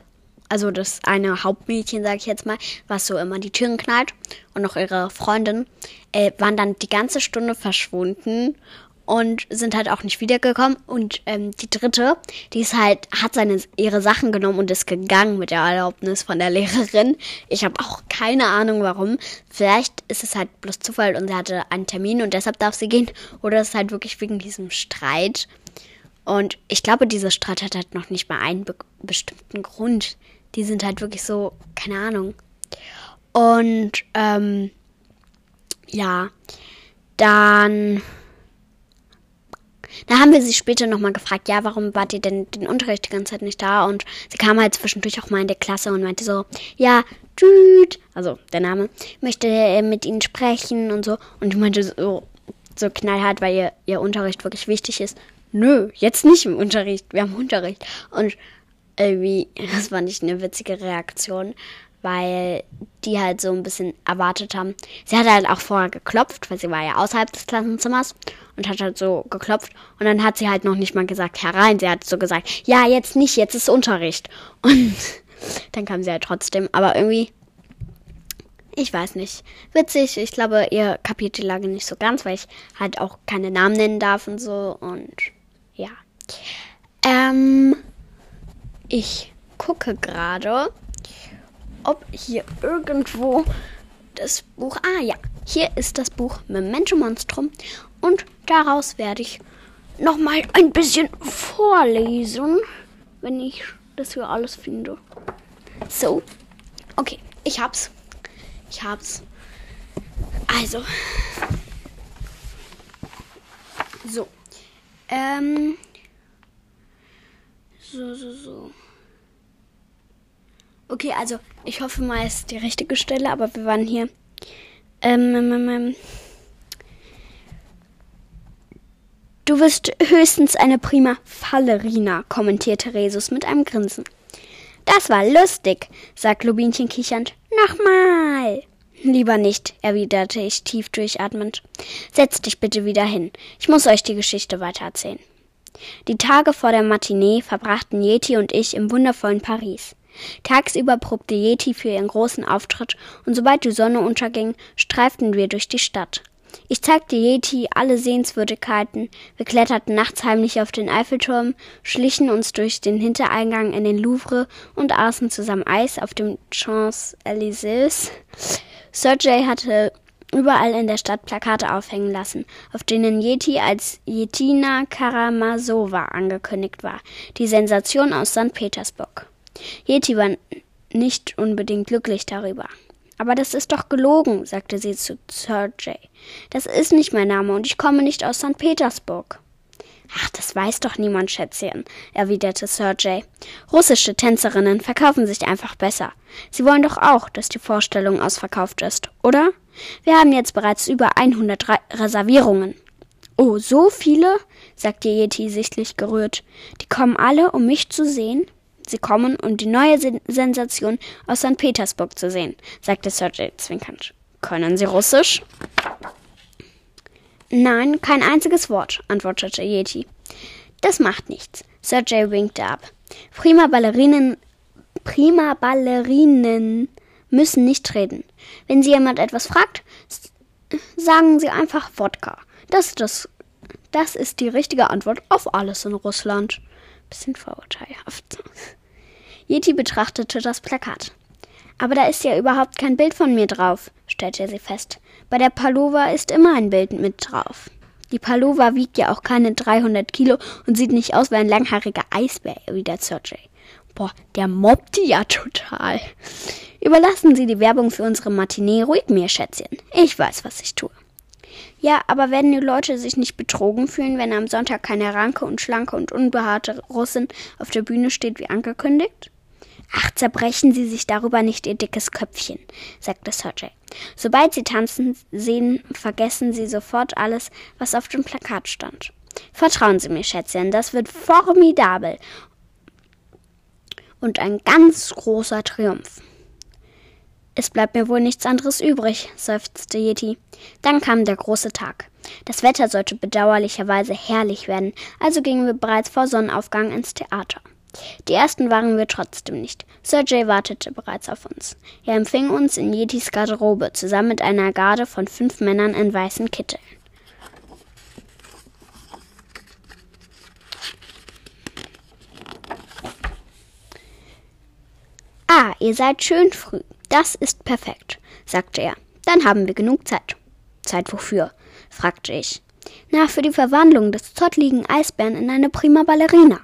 also 0.50 0.72
das 0.72 1.00
eine 1.04 1.44
Hauptmädchen, 1.44 2.04
sage 2.04 2.18
ich 2.18 2.26
jetzt 2.26 2.46
mal, 2.46 2.58
was 2.88 3.08
so 3.08 3.18
immer 3.18 3.40
die 3.40 3.52
Türen 3.52 3.78
knallt 3.78 4.14
und 4.54 4.62
noch 4.62 4.76
ihre 4.76 5.10
Freundin, 5.10 5.66
äh, 6.12 6.32
waren 6.38 6.58
dann 6.58 6.76
die 6.80 6.90
ganze 6.90 7.22
Stunde 7.22 7.56
verschwunden 7.56 8.56
und 9.06 9.48
sind 9.50 9.75
halt 9.75 9.90
auch 9.90 10.04
nicht 10.04 10.19
wiedergekommen. 10.22 10.78
Und 10.88 11.22
ähm, 11.25 11.52
die 11.52 11.69
dritte, 11.69 12.18
die 12.54 12.62
ist 12.62 12.74
halt, 12.74 13.07
hat 13.12 13.36
seine 13.36 13.62
ihre 13.78 14.02
Sachen 14.02 14.31
genommen 14.31 14.60
und 14.60 14.72
ist 14.72 14.88
gegangen 14.88 15.38
mit 15.38 15.52
der 15.52 15.62
Erlaubnis 15.62 16.24
von 16.24 16.40
der 16.40 16.50
Lehrerin. 16.50 17.16
Ich 17.50 17.63
habe 17.63 17.80
auch 17.80 18.02
keine 18.10 18.48
Ahnung 18.48 18.81
warum. 18.81 19.18
Vielleicht 19.50 20.04
ist 20.07 20.24
es 20.24 20.36
halt 20.36 20.62
bloß 20.62 20.80
Zufall 20.80 21.16
und 21.16 21.28
sie 21.28 21.36
hatte 21.36 21.72
einen 21.72 21.88
Termin 21.88 22.22
und 22.22 22.34
deshalb 22.34 22.60
darf 22.60 22.75
sie 22.75 22.90
gehen. 22.90 23.10
Oder 23.42 23.60
es 23.60 23.69
ist 23.69 23.75
halt 23.75 23.92
wirklich 23.92 24.19
wegen 24.22 24.40
diesem 24.40 24.72
Streit. 24.72 25.48
Und 26.24 26.57
ich 26.68 26.81
glaube, 26.81 27.06
dieser 27.06 27.31
Streit 27.31 27.62
hat 27.62 27.75
halt 27.75 27.94
noch 27.94 28.10
nicht 28.10 28.30
mal 28.30 28.40
einen 28.40 28.66
be 28.66 28.75
bestimmten 29.02 29.62
Grund. 29.62 30.18
Die 30.56 30.63
sind 30.63 30.84
halt 30.84 31.00
wirklich 31.02 31.22
so, 31.22 31.54
keine 31.75 32.00
Ahnung. 32.00 32.34
Und 33.34 34.04
ähm, 34.16 34.72
ja, 35.88 36.30
dann 37.18 38.02
da 40.07 40.19
haben 40.19 40.31
wir 40.31 40.42
sie 40.42 40.53
später 40.53 40.88
nochmal 40.88 41.13
gefragt, 41.13 41.47
ja, 41.47 41.63
warum 41.63 41.94
wart 41.95 42.13
ihr 42.13 42.19
denn 42.19 42.50
den 42.51 42.68
Unterricht 42.68 43.06
die 43.06 43.09
ganze 43.09 43.31
Zeit 43.31 43.42
nicht 43.42 43.62
da? 43.62 43.86
Und 43.86 44.06
sie 44.30 44.38
kam 44.38 44.59
halt 44.59 44.75
zwischendurch 44.75 45.21
auch 45.21 45.30
mal 45.30 45.42
in 45.42 45.47
die 45.47 45.56
Klasse 45.56 45.92
und 45.92 46.03
meinte 46.03 46.24
so, 46.24 46.45
ja, 46.77 47.03
Jude, 47.39 47.97
also 48.13 48.39
der 48.53 48.62
Name, 48.62 48.89
möchte 49.21 49.81
mit 49.81 50.06
ihnen 50.06 50.21
sprechen 50.21 50.92
und 50.92 51.06
so. 51.06 51.18
Und 51.39 51.53
ich 51.53 51.59
meinte 51.59 51.83
so, 51.83 52.24
so 52.77 52.89
knallhart, 52.89 53.42
weil 53.42 53.56
ihr, 53.56 53.71
ihr 53.86 54.01
Unterricht 54.01 54.44
wirklich 54.44 54.68
wichtig 54.68 55.01
ist. 55.01 55.18
Nö, 55.51 55.89
jetzt 55.95 56.25
nicht 56.25 56.45
im 56.45 56.57
Unterricht, 56.57 57.06
wir 57.12 57.21
haben 57.21 57.36
Unterricht. 57.36 57.86
Und 58.12 58.36
irgendwie, 58.97 59.47
das 59.74 59.92
war 59.92 60.01
nicht 60.01 60.24
eine 60.24 60.42
witzige 60.42 60.80
Reaktion 60.80 61.53
weil 62.06 62.63
die 63.04 63.19
halt 63.19 63.42
so 63.42 63.52
ein 63.52 63.63
bisschen 63.63 63.96
erwartet 64.06 64.54
haben. 64.54 64.75
Sie 65.06 65.18
hat 65.18 65.28
halt 65.28 65.50
auch 65.50 65.60
vorher 65.60 65.90
geklopft, 65.90 66.50
weil 66.50 66.60
sie 66.60 66.69
war 66.69 66.84
ja 66.84 66.96
außerhalb 66.96 67.31
des 67.31 67.48
Klassenzimmers 67.48 68.13
und 68.56 68.69
hat 68.69 68.80
halt 68.80 68.98
so 68.98 69.25
geklopft 69.30 69.74
und 70.00 70.06
dann 70.06 70.24
hat 70.24 70.38
sie 70.38 70.48
halt 70.48 70.63
noch 70.63 70.75
nicht 70.75 70.94
mal 70.94 71.06
gesagt 71.06 71.42
herein. 71.42 71.80
Sie 71.80 71.90
hat 71.90 72.04
so 72.04 72.19
gesagt, 72.19 72.68
ja, 72.68 72.86
jetzt 72.88 73.16
nicht, 73.16 73.36
jetzt 73.38 73.56
ist 73.56 73.69
Unterricht. 73.69 74.30
Und 74.62 74.96
dann 75.74 75.86
kam 75.86 76.02
sie 76.02 76.10
halt 76.10 76.24
trotzdem, 76.24 76.69
aber 76.72 76.96
irgendwie 76.96 77.31
ich 78.78 78.92
weiß 78.92 79.16
nicht. 79.16 79.44
Witzig, 79.74 80.18
ich 80.18 80.31
glaube, 80.31 80.68
ihr 80.72 81.00
kapiert 81.02 81.38
die 81.38 81.44
Lage 81.44 81.68
nicht 81.68 81.86
so 81.86 81.96
ganz, 81.96 82.25
weil 82.25 82.36
ich 82.36 82.48
halt 82.80 83.00
auch 83.00 83.19
keine 83.25 83.50
Namen 83.50 83.75
nennen 83.75 84.00
darf 84.00 84.28
und 84.28 84.40
so. 84.40 84.75
Und 84.80 85.13
ja. 85.75 85.90
Ähm, 87.06 87.75
ich 88.90 89.34
gucke 89.57 89.96
gerade 89.96 90.72
ob 91.86 92.06
hier 92.12 92.44
irgendwo 92.62 93.46
das 94.16 94.44
Buch. 94.56 94.78
Ah 94.78 95.02
ja, 95.02 95.16
hier 95.46 95.70
ist 95.76 95.98
das 95.98 96.10
Buch 96.10 96.40
Memento 96.48 96.96
Monstrum 96.96 97.52
und 98.02 98.26
daraus 98.46 98.98
werde 98.98 99.22
ich 99.22 99.40
noch 99.98 100.18
mal 100.18 100.42
ein 100.54 100.72
bisschen 100.72 101.10
vorlesen, 101.22 102.60
wenn 103.22 103.40
ich 103.40 103.64
das 103.96 104.14
für 104.14 104.28
alles 104.28 104.56
finde. 104.56 104.98
So, 105.90 106.22
okay, 106.96 107.20
ich 107.44 107.60
hab's. 107.60 107.92
Ich 108.70 108.84
hab's. 108.84 109.24
Also. 110.48 110.84
So. 114.10 114.28
Ähm. 115.10 115.78
So, 117.80 118.14
so, 118.16 118.34
so. 118.34 118.72
Okay, 120.95 121.12
also 121.12 121.39
ich 121.65 121.81
hoffe 121.81 122.03
mal, 122.03 122.25
es 122.25 122.36
ist 122.36 122.51
die 122.51 122.57
richtige 122.57 122.95
Stelle, 122.95 123.30
aber 123.30 123.53
wir 123.53 123.65
waren 123.65 123.86
hier. 123.86 124.07
Ähm, 125.01 125.36
ähm, 125.36 125.51
ähm, 125.51 125.69
ähm. 125.69 125.95
Du 129.44 129.59
wirst 129.59 129.92
höchstens 130.01 130.56
eine 130.56 130.80
prima 130.80 131.18
Fallerina, 131.25 132.24
kommentierte 132.30 132.94
Resus 132.94 133.30
mit 133.30 133.44
einem 133.44 133.65
Grinsen. 133.65 134.06
Das 134.86 135.09
war 135.09 135.27
lustig, 135.27 135.89
sagt 136.15 136.45
Lubinchen 136.45 136.88
kichernd. 136.88 137.33
Nochmal. 137.68 138.63
Lieber 139.03 139.38
nicht, 139.38 139.74
erwiderte 139.81 140.39
ich 140.39 140.63
tief 140.63 140.88
durchatmend. 140.88 141.62
Setz 142.13 142.39
dich 142.39 142.62
bitte 142.62 142.86
wieder 142.86 143.03
hin. 143.03 143.31
Ich 143.59 143.68
muss 143.68 143.86
euch 143.86 144.01
die 144.01 144.15
Geschichte 144.15 144.62
weitererzählen. 144.62 145.19
Die 146.07 146.18
Tage 146.18 146.53
vor 146.53 146.71
der 146.71 146.83
Matinee 146.83 147.42
verbrachten 147.42 148.01
Yeti 148.01 148.38
und 148.38 148.53
ich 148.53 148.77
im 148.77 148.92
wundervollen 148.92 149.42
Paris. 149.42 149.94
Tagsüber 150.44 150.98
probte 150.98 151.36
Yeti 151.36 151.74
für 151.74 151.90
ihren 151.90 152.07
großen 152.07 152.45
Auftritt, 152.45 152.95
und 153.26 153.36
sobald 153.36 153.64
die 153.64 153.72
Sonne 153.72 154.00
unterging, 154.00 154.56
streiften 154.76 155.34
wir 155.34 155.48
durch 155.48 155.68
die 155.68 155.80
Stadt. 155.80 156.24
Ich 156.68 156.81
zeigte 156.81 157.16
Yeti 157.16 157.68
alle 157.74 157.98
Sehenswürdigkeiten, 157.98 159.10
wir 159.38 159.45
kletterten 159.45 159.94
nachts 159.94 160.24
heimlich 160.24 160.62
auf 160.62 160.72
den 160.72 160.90
Eiffelturm, 160.90 161.54
schlichen 161.84 162.30
uns 162.30 162.54
durch 162.54 162.81
den 162.81 162.98
Hintereingang 162.98 163.74
in 163.74 163.84
den 163.84 163.98
Louvre 163.98 164.48
und 164.74 164.98
aßen 164.98 165.30
zusammen 165.30 165.68
Eis 165.68 166.00
auf 166.00 166.14
dem 166.14 166.38
Champs-Élysées. 166.52 168.10
Sergei 168.92 169.44
hatte 169.44 169.92
überall 170.34 170.74
in 170.74 170.88
der 170.88 170.98
Stadt 170.98 171.26
Plakate 171.26 171.74
aufhängen 171.74 172.12
lassen, 172.12 172.45
auf 172.74 172.84
denen 172.84 173.22
Yeti 173.22 173.60
als 173.60 174.00
Yetina 174.06 174.86
Karamazova 174.90 176.06
angekündigt 176.06 176.84
war, 176.84 177.00
die 177.38 177.48
Sensation 177.48 178.12
aus 178.12 178.31
St. 178.31 178.54
Petersburg. 178.54 179.28
Yeti 179.85 180.18
war 180.18 180.31
nicht 180.92 181.38
unbedingt 181.38 181.88
glücklich 181.88 182.26
darüber. 182.26 182.68
Aber 183.18 183.35
das 183.35 183.54
ist 183.54 183.71
doch 183.71 183.90
gelogen, 183.90 184.45
sagte 184.45 184.78
sie 184.78 184.95
zu 184.95 185.18
Sergei. 185.30 186.00
Das 186.50 186.66
ist 186.66 186.92
nicht 186.92 187.14
mein 187.14 187.30
Name 187.30 187.54
und 187.54 187.66
ich 187.66 187.78
komme 187.78 188.04
nicht 188.04 188.26
aus 188.26 188.40
St. 188.40 188.57
Petersburg. 188.57 189.40
Ach, 190.14 190.30
das 190.31 190.56
weiß 190.56 190.81
doch 190.81 190.97
niemand, 190.97 191.31
Schätzchen, 191.31 191.83
erwiderte 192.14 192.68
Sergei. 192.68 193.24
Russische 193.71 194.16
Tänzerinnen 194.16 194.81
verkaufen 194.81 195.26
sich 195.26 195.47
einfach 195.47 195.76
besser. 195.76 196.12
Sie 196.52 196.66
wollen 196.66 196.83
doch 196.83 196.97
auch, 196.97 197.30
dass 197.30 197.50
die 197.50 197.59
Vorstellung 197.59 198.21
ausverkauft 198.21 198.81
ist, 198.81 199.09
oder? 199.24 199.52
Wir 200.04 200.18
haben 200.18 200.31
jetzt 200.31 200.54
bereits 200.54 200.88
über 200.88 201.18
100 201.18 201.66
Reservierungen. 201.94 202.76
Oh, 203.38 203.57
so 203.57 203.90
viele? 203.90 204.38
sagte 204.76 205.09
Yeti 205.09 205.50
sichtlich 205.50 205.97
gerührt. 205.97 206.44
Die 206.81 206.88
kommen 206.88 207.18
alle, 207.18 207.52
um 207.52 207.66
mich 207.66 207.90
zu 207.90 208.06
sehen? 208.06 208.45
Sie 208.89 208.97
kommen, 208.97 209.35
um 209.37 209.57
die 209.57 209.65
neue 209.65 209.97
Sensation 210.27 210.99
aus 211.27 211.39
St. 211.39 211.57
Petersburg 211.57 212.18
zu 212.18 212.30
sehen, 212.30 212.56
sagte 212.81 213.09
Sergei 213.09 213.51
zwinkernd. 213.57 214.13
Können 214.42 214.77
Sie 214.77 214.85
Russisch? 214.85 215.42
Nein, 217.49 218.01
kein 218.01 218.21
einziges 218.21 218.69
Wort, 218.69 219.04
antwortete 219.07 219.63
Yeti. 219.63 220.07
Das 220.81 220.99
macht 220.99 221.30
nichts. 221.30 221.63
Sergei 221.81 222.30
winkte 222.30 222.63
ab. 222.63 222.81
Prima 223.35 223.68
Ballerinen, 223.68 224.37
prima 225.04 225.54
Ballerinen 225.54 226.89
müssen 227.30 227.65
nicht 227.65 227.94
reden. 227.95 228.23
Wenn 228.68 228.83
Sie 228.83 228.92
jemand 228.92 229.19
etwas 229.19 229.47
fragt, 229.47 229.83
sagen 230.97 231.39
Sie 231.39 231.49
einfach 231.49 231.92
Wodka. 231.95 232.37
Das 232.69 232.87
ist, 232.87 232.99
das, 232.99 233.30
das 233.92 234.15
ist 234.15 234.39
die 234.39 234.49
richtige 234.49 234.89
Antwort 234.89 235.21
auf 235.30 235.54
alles 235.54 235.85
in 235.85 235.94
Russland. 235.94 236.61
Bisschen 237.09 237.35
vorurteilhaft. 237.35 238.38
Yeti 239.47 239.74
betrachtete 239.74 240.40
das 240.40 240.62
Plakat. 240.62 241.14
Aber 241.78 241.94
da 241.94 242.07
ist 242.07 242.24
ja 242.24 242.38
überhaupt 242.38 242.78
kein 242.78 242.97
Bild 242.97 243.14
von 243.14 243.35
mir 243.35 243.47
drauf, 243.47 243.92
stellte 244.07 244.47
sie 244.47 244.59
fest. 244.59 245.00
Bei 245.30 245.38
der 245.38 245.50
Palova 245.50 246.12
ist 246.12 246.31
immer 246.31 246.56
ein 246.56 246.69
Bild 246.69 246.94
mit 246.94 247.16
drauf. 247.19 247.69
Die 248.12 248.19
Palova 248.19 248.76
wiegt 248.76 248.97
ja 248.97 249.12
auch 249.12 249.24
keine 249.24 249.54
300 249.54 250.14
Kilo 250.14 250.38
und 250.68 250.78
sieht 250.78 250.92
nicht 250.92 251.16
aus 251.16 251.31
wie 251.31 251.35
ein 251.35 251.50
langhaariger 251.50 252.04
Eisbär, 252.12 252.56
erwidert 252.66 253.04
Sergey. 253.04 253.40
Boah, 253.94 254.12
der 254.35 254.47
mobbt 254.47 254.97
die 254.97 255.07
ja 255.09 255.24
total. 255.24 256.00
Überlassen 256.81 257.35
Sie 257.35 257.45
die 257.45 257.59
Werbung 257.59 257.92
für 257.92 258.04
unsere 258.04 258.30
Matinee 258.30 258.83
ruhig 258.83 259.07
mir, 259.07 259.28
Schätzchen. 259.28 259.78
Ich 259.94 260.18
weiß, 260.19 260.45
was 260.45 260.62
ich 260.62 260.76
tue. 260.76 260.92
Ja, 261.80 262.02
aber 262.07 262.31
werden 262.31 262.52
die 262.52 262.59
Leute 262.59 262.97
sich 262.97 263.18
nicht 263.18 263.38
betrogen 263.38 263.88
fühlen, 263.88 264.18
wenn 264.18 264.33
am 264.33 264.47
Sonntag 264.47 264.83
keine 264.83 265.14
ranke 265.14 265.45
und 265.45 265.62
schlanke 265.62 265.95
und 265.95 266.12
unbehaarte 266.12 266.81
Russin 266.90 267.28
auf 267.59 267.69
der 267.69 267.81
Bühne 267.81 268.09
steht 268.09 268.40
wie 268.40 268.50
angekündigt? 268.50 269.31
Ach, 269.92 270.12
zerbrechen 270.12 270.74
Sie 270.74 270.88
sich 270.88 271.07
darüber 271.07 271.42
nicht 271.42 271.68
Ihr 271.68 271.76
dickes 271.76 272.12
Köpfchen, 272.12 272.59
sagte 273.00 273.31
Sergey. 273.31 273.71
Sobald 274.16 274.54
Sie 274.54 274.64
tanzen 274.64 275.16
sehen, 275.31 275.83
vergessen 275.94 276.54
Sie 276.54 276.68
sofort 276.68 277.18
alles, 277.18 277.52
was 277.78 277.95
auf 277.95 278.07
dem 278.07 278.24
Plakat 278.24 278.68
stand. 278.68 279.14
Vertrauen 279.54 280.00
Sie 280.00 280.09
mir, 280.09 280.24
Schätzchen, 280.24 280.71
das 280.71 280.94
wird 280.94 281.09
formidabel 281.09 282.18
und 284.21 284.40
ein 284.40 284.59
ganz 284.66 285.14
großer 285.14 285.64
Triumph. 285.64 286.21
Es 287.57 287.69
bleibt 287.69 287.95
mir 287.95 288.09
wohl 288.09 288.19
nichts 288.19 288.45
anderes 288.45 288.81
übrig, 288.81 289.31
seufzte 289.38 289.97
Yeti. 289.97 290.38
Dann 290.81 291.00
kam 291.00 291.24
der 291.24 291.38
große 291.38 291.71
Tag. 291.71 292.09
Das 292.44 292.64
Wetter 292.64 292.90
sollte 292.90 293.16
bedauerlicherweise 293.16 294.14
herrlich 294.14 294.68
werden, 294.68 294.94
also 295.21 295.42
gingen 295.42 295.66
wir 295.66 295.74
bereits 295.74 296.09
vor 296.09 296.28
Sonnenaufgang 296.28 296.92
ins 296.92 297.14
Theater. 297.14 297.62
Die 298.28 298.33
ersten 298.33 298.69
waren 298.69 298.97
wir 298.97 299.07
trotzdem 299.07 299.62
nicht. 299.62 299.85
Sir 300.04 300.24
wartete 300.47 300.92
bereits 300.92 301.30
auf 301.30 301.45
uns. 301.45 301.78
Er 302.06 302.16
empfing 302.16 302.50
uns 302.50 302.76
in 302.76 302.92
Yetis 302.92 303.31
Garderobe 303.31 303.94
zusammen 303.94 304.28
mit 304.28 304.42
einer 304.42 304.74
Garde 304.74 305.06
von 305.06 305.28
fünf 305.28 305.62
Männern 305.62 305.94
in 305.94 306.14
weißen 306.14 306.52
Kitteln. 306.52 306.81
Ah, 315.47 315.74
ihr 315.80 315.95
seid 315.95 316.21
schön 316.21 316.52
früh. 316.52 316.81
Das 317.09 317.35
ist 317.35 317.64
perfekt, 317.66 318.19
sagte 318.45 318.81
er. 318.81 318.95
Dann 319.26 319.45
haben 319.45 319.68
wir 319.68 319.74
genug 319.74 320.07
Zeit. 320.07 320.35
Zeit 320.83 321.12
wofür? 321.12 321.52
fragte 321.90 322.33
ich. 322.33 322.62
Na, 323.09 323.28
für 323.28 323.42
die 323.42 323.52
Verwandlung 323.52 324.12
des 324.12 324.33
zottligen 324.33 324.85
Eisbären 324.88 325.35
in 325.35 325.50
eine 325.50 325.69
prima 325.69 326.04
Ballerina. 326.04 326.59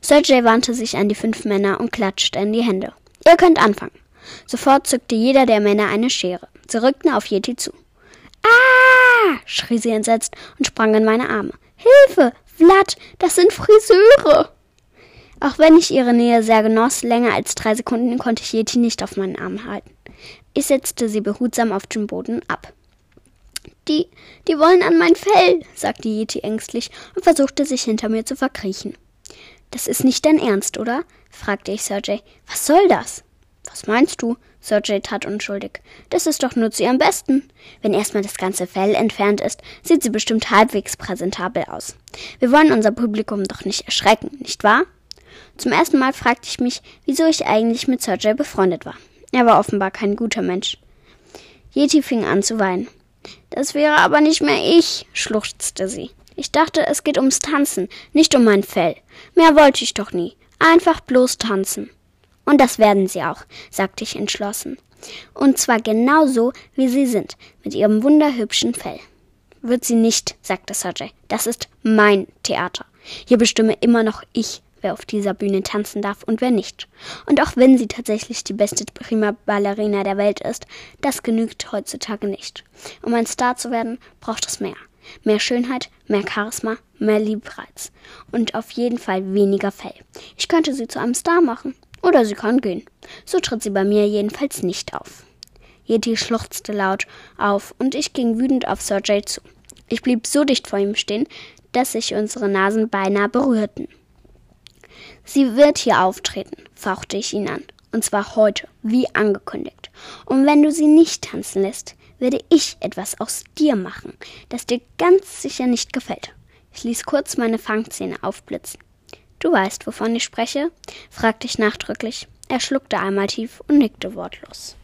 Sergei 0.00 0.44
wandte 0.44 0.74
sich 0.74 0.96
an 0.96 1.08
die 1.08 1.14
fünf 1.14 1.44
Männer 1.44 1.80
und 1.80 1.92
klatschte 1.92 2.38
in 2.38 2.52
die 2.52 2.62
Hände. 2.62 2.92
Ihr 3.26 3.36
könnt 3.36 3.62
anfangen. 3.62 3.92
Sofort 4.46 4.86
zückte 4.86 5.14
jeder 5.14 5.46
der 5.46 5.60
Männer 5.60 5.88
eine 5.88 6.10
Schere. 6.10 6.48
Sie 6.68 6.82
rückten 6.82 7.12
auf 7.12 7.26
Yeti 7.26 7.56
zu. 7.56 7.72
Ah! 8.42 9.38
schrie 9.44 9.78
sie 9.78 9.90
entsetzt 9.90 10.34
und 10.58 10.66
sprang 10.66 10.94
in 10.94 11.04
meine 11.04 11.28
Arme. 11.28 11.52
Hilfe! 11.76 12.32
Vlad, 12.56 12.96
das 13.18 13.36
sind 13.36 13.52
Friseure! 13.52 14.52
Auch 15.40 15.58
wenn 15.58 15.76
ich 15.76 15.90
ihre 15.90 16.12
Nähe 16.12 16.42
sehr 16.42 16.62
genoss, 16.62 17.02
länger 17.02 17.34
als 17.34 17.54
drei 17.54 17.74
Sekunden 17.74 18.18
konnte 18.18 18.42
ich 18.42 18.52
Yeti 18.52 18.78
nicht 18.78 19.02
auf 19.02 19.16
meinen 19.16 19.38
Arm 19.38 19.64
halten. 19.64 19.90
Ich 20.52 20.66
setzte 20.66 21.08
sie 21.08 21.20
behutsam 21.20 21.70
auf 21.70 21.86
den 21.86 22.06
Boden 22.06 22.40
ab. 22.48 22.72
Die, 23.86 24.08
die 24.48 24.58
wollen 24.58 24.82
an 24.82 24.98
mein 24.98 25.14
Fell, 25.14 25.60
sagte 25.74 26.08
Yeti 26.08 26.40
ängstlich 26.40 26.90
und 27.14 27.22
versuchte 27.22 27.64
sich 27.64 27.82
hinter 27.82 28.08
mir 28.08 28.26
zu 28.26 28.36
verkriechen. 28.36 28.94
Das 29.70 29.86
ist 29.86 30.04
nicht 30.04 30.24
dein 30.24 30.38
Ernst, 30.38 30.78
oder? 30.78 31.04
fragte 31.30 31.72
ich 31.72 31.82
Sergej. 31.82 32.22
Was 32.46 32.66
soll 32.66 32.88
das? 32.88 33.22
Was 33.70 33.86
meinst 33.86 34.22
du? 34.22 34.36
Sergej 34.60 35.00
tat 35.02 35.24
unschuldig. 35.24 35.80
Das 36.10 36.26
ist 36.26 36.42
doch 36.42 36.56
nur 36.56 36.70
zu 36.70 36.82
ihrem 36.82 36.98
Besten. 36.98 37.48
Wenn 37.80 37.94
erstmal 37.94 38.22
das 38.22 38.36
ganze 38.36 38.66
Fell 38.66 38.94
entfernt 38.94 39.40
ist, 39.40 39.60
sieht 39.82 40.02
sie 40.02 40.10
bestimmt 40.10 40.50
halbwegs 40.50 40.96
präsentabel 40.96 41.64
aus. 41.64 41.94
Wir 42.40 42.50
wollen 42.50 42.72
unser 42.72 42.90
Publikum 42.90 43.44
doch 43.44 43.64
nicht 43.64 43.82
erschrecken, 43.86 44.36
nicht 44.40 44.64
wahr? 44.64 44.84
Zum 45.56 45.72
ersten 45.72 45.98
Mal 45.98 46.12
fragte 46.12 46.48
ich 46.48 46.60
mich, 46.60 46.82
wieso 47.04 47.26
ich 47.26 47.46
eigentlich 47.46 47.88
mit 47.88 48.02
Sergej 48.02 48.34
befreundet 48.34 48.86
war. 48.86 48.94
Er 49.32 49.46
war 49.46 49.58
offenbar 49.58 49.90
kein 49.90 50.16
guter 50.16 50.42
Mensch. 50.42 50.78
Yeti 51.74 52.02
fing 52.02 52.24
an 52.24 52.42
zu 52.42 52.58
weinen. 52.58 52.88
Das 53.50 53.74
wäre 53.74 53.96
aber 53.96 54.20
nicht 54.20 54.40
mehr 54.40 54.62
ich, 54.78 55.06
schluchzte 55.12 55.88
sie. 55.88 56.10
Ich 56.36 56.52
dachte, 56.52 56.86
es 56.86 57.04
geht 57.04 57.18
ums 57.18 57.40
Tanzen, 57.40 57.88
nicht 58.12 58.34
um 58.34 58.44
mein 58.44 58.62
Fell. 58.62 58.96
Mehr 59.34 59.56
wollte 59.56 59.84
ich 59.84 59.94
doch 59.94 60.12
nie. 60.12 60.36
Einfach 60.58 61.00
bloß 61.00 61.38
tanzen. 61.38 61.90
Und 62.44 62.60
das 62.60 62.78
werden 62.78 63.08
sie 63.08 63.22
auch, 63.22 63.42
sagte 63.70 64.04
ich 64.04 64.16
entschlossen. 64.16 64.78
Und 65.34 65.58
zwar 65.58 65.80
genau 65.80 66.26
so, 66.26 66.52
wie 66.74 66.88
sie 66.88 67.06
sind, 67.06 67.36
mit 67.64 67.74
ihrem 67.74 68.02
wunderhübschen 68.02 68.74
Fell. 68.74 68.98
Wird 69.60 69.84
sie 69.84 69.94
nicht, 69.94 70.36
sagte 70.40 70.74
Sergej. 70.74 71.10
Das 71.28 71.46
ist 71.46 71.68
mein 71.82 72.26
Theater. 72.42 72.86
Hier 73.26 73.38
bestimme 73.38 73.74
immer 73.80 74.02
noch 74.02 74.22
ich, 74.32 74.62
wer 74.80 74.92
auf 74.92 75.04
dieser 75.04 75.34
Bühne 75.34 75.62
tanzen 75.62 76.02
darf 76.02 76.22
und 76.22 76.40
wer 76.40 76.50
nicht. 76.50 76.88
Und 77.26 77.42
auch 77.42 77.56
wenn 77.56 77.78
sie 77.78 77.88
tatsächlich 77.88 78.44
die 78.44 78.52
beste 78.52 78.84
Prima 78.92 79.36
Ballerina 79.46 80.04
der 80.04 80.16
Welt 80.16 80.40
ist, 80.40 80.66
das 81.00 81.22
genügt 81.22 81.72
heutzutage 81.72 82.26
nicht. 82.26 82.64
Um 83.02 83.14
ein 83.14 83.26
Star 83.26 83.56
zu 83.56 83.70
werden, 83.70 83.98
braucht 84.20 84.46
es 84.46 84.60
mehr. 84.60 84.76
Mehr 85.24 85.40
Schönheit, 85.40 85.90
mehr 86.06 86.24
Charisma, 86.28 86.76
mehr 86.98 87.20
Liebreiz. 87.20 87.92
Und 88.30 88.54
auf 88.54 88.70
jeden 88.72 88.98
Fall 88.98 89.34
weniger 89.34 89.70
Fell. 89.70 89.94
Ich 90.36 90.48
könnte 90.48 90.74
sie 90.74 90.88
zu 90.88 91.00
einem 91.00 91.14
Star 91.14 91.40
machen. 91.40 91.74
Oder 92.02 92.24
sie 92.24 92.34
kann 92.34 92.60
gehen. 92.60 92.84
So 93.24 93.40
tritt 93.40 93.62
sie 93.62 93.70
bei 93.70 93.84
mir 93.84 94.06
jedenfalls 94.06 94.62
nicht 94.62 94.94
auf. 94.94 95.24
Yeti 95.86 96.16
schluchzte 96.16 96.72
laut 96.72 97.06
auf 97.38 97.74
und 97.78 97.94
ich 97.94 98.12
ging 98.12 98.38
wütend 98.38 98.68
auf 98.68 98.86
Jay 99.04 99.22
zu. 99.22 99.40
Ich 99.88 100.02
blieb 100.02 100.26
so 100.26 100.44
dicht 100.44 100.68
vor 100.68 100.78
ihm 100.78 100.94
stehen, 100.94 101.26
dass 101.72 101.92
sich 101.92 102.14
unsere 102.14 102.48
Nasen 102.48 102.88
beinahe 102.88 103.28
berührten. 103.28 103.88
Sie 105.28 105.56
wird 105.56 105.76
hier 105.76 106.00
auftreten, 106.00 106.64
fauchte 106.74 107.18
ich 107.18 107.34
ihn 107.34 107.50
an. 107.50 107.62
Und 107.92 108.02
zwar 108.02 108.34
heute, 108.34 108.66
wie 108.82 109.14
angekündigt. 109.14 109.90
Und 110.24 110.46
wenn 110.46 110.62
du 110.62 110.72
sie 110.72 110.86
nicht 110.86 111.24
tanzen 111.24 111.60
lässt, 111.60 111.96
werde 112.18 112.42
ich 112.48 112.78
etwas 112.80 113.20
aus 113.20 113.44
dir 113.58 113.76
machen, 113.76 114.14
das 114.48 114.64
dir 114.64 114.80
ganz 114.96 115.42
sicher 115.42 115.66
nicht 115.66 115.92
gefällt. 115.92 116.34
Ich 116.72 116.82
ließ 116.84 117.04
kurz 117.04 117.36
meine 117.36 117.58
Fangzähne 117.58 118.16
aufblitzen. 118.22 118.80
Du 119.38 119.52
weißt, 119.52 119.86
wovon 119.86 120.16
ich 120.16 120.24
spreche? 120.24 120.70
fragte 121.10 121.46
ich 121.46 121.58
nachdrücklich. 121.58 122.26
Er 122.48 122.60
schluckte 122.60 122.98
einmal 122.98 123.26
tief 123.26 123.62
und 123.68 123.76
nickte 123.76 124.14
wortlos. 124.14 124.76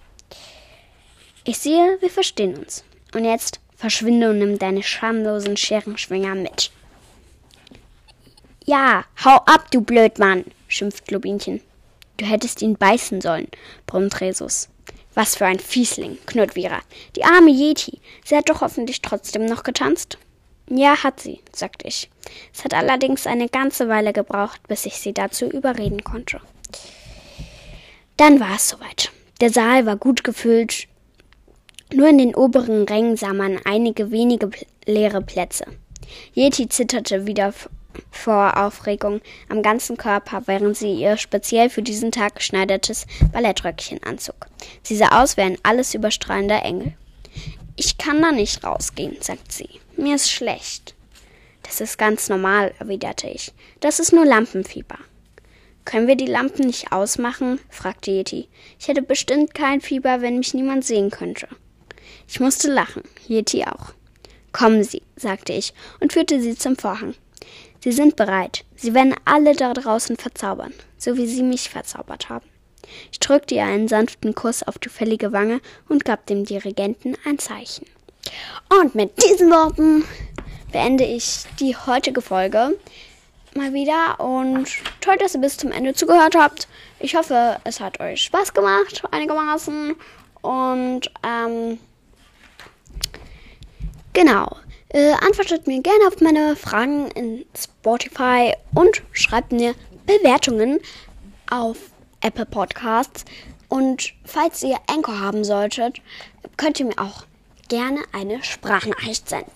Ich 1.44 1.56
sehe, 1.56 1.96
wir 2.00 2.10
verstehen 2.10 2.58
uns. 2.58 2.84
Und 3.14 3.24
jetzt 3.24 3.60
verschwinde 3.76 4.28
und 4.28 4.40
nimm 4.40 4.58
deine 4.58 4.82
schamlosen 4.82 5.56
Scherenschwinger 5.56 6.34
mit. 6.34 6.70
Ja, 8.66 9.04
hau 9.22 9.36
ab, 9.44 9.70
du 9.70 9.82
Blödmann, 9.82 10.46
schimpft 10.68 11.06
Globinchen. 11.06 11.60
Du 12.16 12.24
hättest 12.24 12.62
ihn 12.62 12.76
beißen 12.76 13.20
sollen, 13.20 13.48
brummt 13.86 14.20
Resus. 14.22 14.70
Was 15.12 15.36
für 15.36 15.44
ein 15.44 15.58
Fiesling, 15.58 16.16
knurrt 16.24 16.54
Vera. 16.54 16.80
Die 17.14 17.24
arme 17.24 17.50
Yeti. 17.50 18.00
Sie 18.24 18.34
hat 18.34 18.48
doch 18.48 18.62
hoffentlich 18.62 19.02
trotzdem 19.02 19.44
noch 19.44 19.64
getanzt. 19.64 20.16
Ja, 20.68 21.02
hat 21.02 21.20
sie, 21.20 21.40
sagte 21.52 21.86
ich. 21.86 22.10
Es 22.54 22.64
hat 22.64 22.72
allerdings 22.72 23.26
eine 23.26 23.50
ganze 23.50 23.88
Weile 23.88 24.14
gebraucht, 24.14 24.66
bis 24.66 24.86
ich 24.86 24.94
sie 24.94 25.12
dazu 25.12 25.44
überreden 25.44 26.02
konnte. 26.02 26.40
Dann 28.16 28.40
war 28.40 28.56
es 28.56 28.70
soweit. 28.70 29.12
Der 29.42 29.50
Saal 29.50 29.84
war 29.84 29.96
gut 29.96 30.24
gefüllt. 30.24 30.88
Nur 31.92 32.08
in 32.08 32.16
den 32.16 32.34
oberen 32.34 32.84
Rängen 32.84 33.16
sah 33.18 33.34
man 33.34 33.60
einige 33.66 34.10
wenige 34.10 34.50
leere 34.86 35.20
Plätze. 35.20 35.66
Yeti 36.32 36.68
zitterte 36.68 37.26
wieder 37.26 37.52
vor 38.10 38.56
Aufregung 38.56 39.20
am 39.48 39.62
ganzen 39.62 39.96
Körper, 39.96 40.42
während 40.46 40.76
sie 40.76 40.94
ihr 40.94 41.16
speziell 41.16 41.70
für 41.70 41.82
diesen 41.82 42.12
Tag 42.12 42.36
geschneidertes 42.36 43.06
Ballettröckchen 43.32 44.02
anzog. 44.02 44.46
Sie 44.82 44.96
sah 44.96 45.22
aus 45.22 45.36
wie 45.36 45.42
ein 45.42 45.58
alles 45.62 45.94
überstrahlender 45.94 46.62
Engel. 46.62 46.94
Ich 47.76 47.98
kann 47.98 48.22
da 48.22 48.30
nicht 48.30 48.64
rausgehen, 48.64 49.16
sagt 49.20 49.52
sie. 49.52 49.68
Mir 49.96 50.14
ist 50.16 50.30
schlecht. 50.30 50.94
Das 51.62 51.80
ist 51.80 51.98
ganz 51.98 52.28
normal, 52.28 52.74
erwiderte 52.78 53.28
ich. 53.28 53.52
Das 53.80 53.98
ist 53.98 54.12
nur 54.12 54.24
Lampenfieber. 54.24 54.98
Können 55.84 56.06
wir 56.06 56.16
die 56.16 56.26
Lampen 56.26 56.66
nicht 56.66 56.92
ausmachen? 56.92 57.60
fragte 57.68 58.10
Yeti. 58.10 58.48
Ich 58.78 58.88
hätte 58.88 59.02
bestimmt 59.02 59.54
kein 59.54 59.80
Fieber, 59.80 60.22
wenn 60.22 60.38
mich 60.38 60.54
niemand 60.54 60.84
sehen 60.84 61.10
könnte. 61.10 61.48
Ich 62.26 62.40
musste 62.40 62.72
lachen, 62.72 63.02
Yeti 63.28 63.64
auch. 63.64 63.92
Kommen 64.52 64.84
Sie, 64.84 65.02
sagte 65.16 65.52
ich 65.52 65.74
und 66.00 66.12
führte 66.12 66.40
sie 66.40 66.56
zum 66.56 66.76
Vorhang. 66.76 67.14
Sie 67.84 67.92
sind 67.92 68.16
bereit. 68.16 68.64
Sie 68.76 68.94
werden 68.94 69.14
alle 69.26 69.54
da 69.54 69.74
draußen 69.74 70.16
verzaubern, 70.16 70.72
so 70.96 71.18
wie 71.18 71.26
Sie 71.26 71.42
mich 71.42 71.68
verzaubert 71.68 72.30
haben. 72.30 72.46
Ich 73.12 73.20
drückte 73.20 73.56
ihr 73.56 73.64
einen 73.64 73.88
sanften 73.88 74.34
Kuss 74.34 74.62
auf 74.62 74.78
die 74.78 74.88
fällige 74.88 75.32
Wange 75.32 75.60
und 75.86 76.06
gab 76.06 76.24
dem 76.24 76.46
Dirigenten 76.46 77.14
ein 77.26 77.38
Zeichen. 77.38 77.84
Und 78.70 78.94
mit 78.94 79.22
diesen 79.22 79.50
Worten 79.50 80.02
beende 80.72 81.04
ich 81.04 81.44
die 81.60 81.76
heutige 81.76 82.22
Folge. 82.22 82.74
mal 83.54 83.74
wieder 83.74 84.18
und 84.18 84.66
toll, 85.02 85.16
dass 85.18 85.34
ihr 85.34 85.42
bis 85.42 85.58
zum 85.58 85.70
Ende 85.70 85.92
zugehört 85.92 86.36
habt. 86.36 86.66
Ich 87.00 87.14
hoffe, 87.14 87.58
es 87.64 87.80
hat 87.80 88.00
euch 88.00 88.22
Spaß 88.22 88.54
gemacht, 88.54 89.02
einigermaßen. 89.10 89.94
Und 90.40 91.10
ähm, 91.22 91.78
genau. 94.14 94.56
Äh, 94.94 95.14
antwortet 95.26 95.66
mir 95.66 95.82
gerne 95.82 96.06
auf 96.06 96.20
meine 96.20 96.54
Fragen 96.54 97.08
in 97.16 97.44
Spotify 97.58 98.54
und 98.76 99.02
schreibt 99.10 99.50
mir 99.50 99.74
Bewertungen 100.06 100.78
auf 101.50 101.76
Apple 102.20 102.46
Podcasts. 102.46 103.24
Und 103.68 104.14
falls 104.24 104.62
ihr 104.62 104.76
Anchor 104.86 105.18
haben 105.18 105.42
solltet, 105.42 106.00
könnt 106.56 106.78
ihr 106.78 106.86
mir 106.86 106.98
auch 106.98 107.24
gerne 107.68 108.02
eine 108.12 108.44
Sprachnachricht 108.44 109.28
senden. 109.28 109.50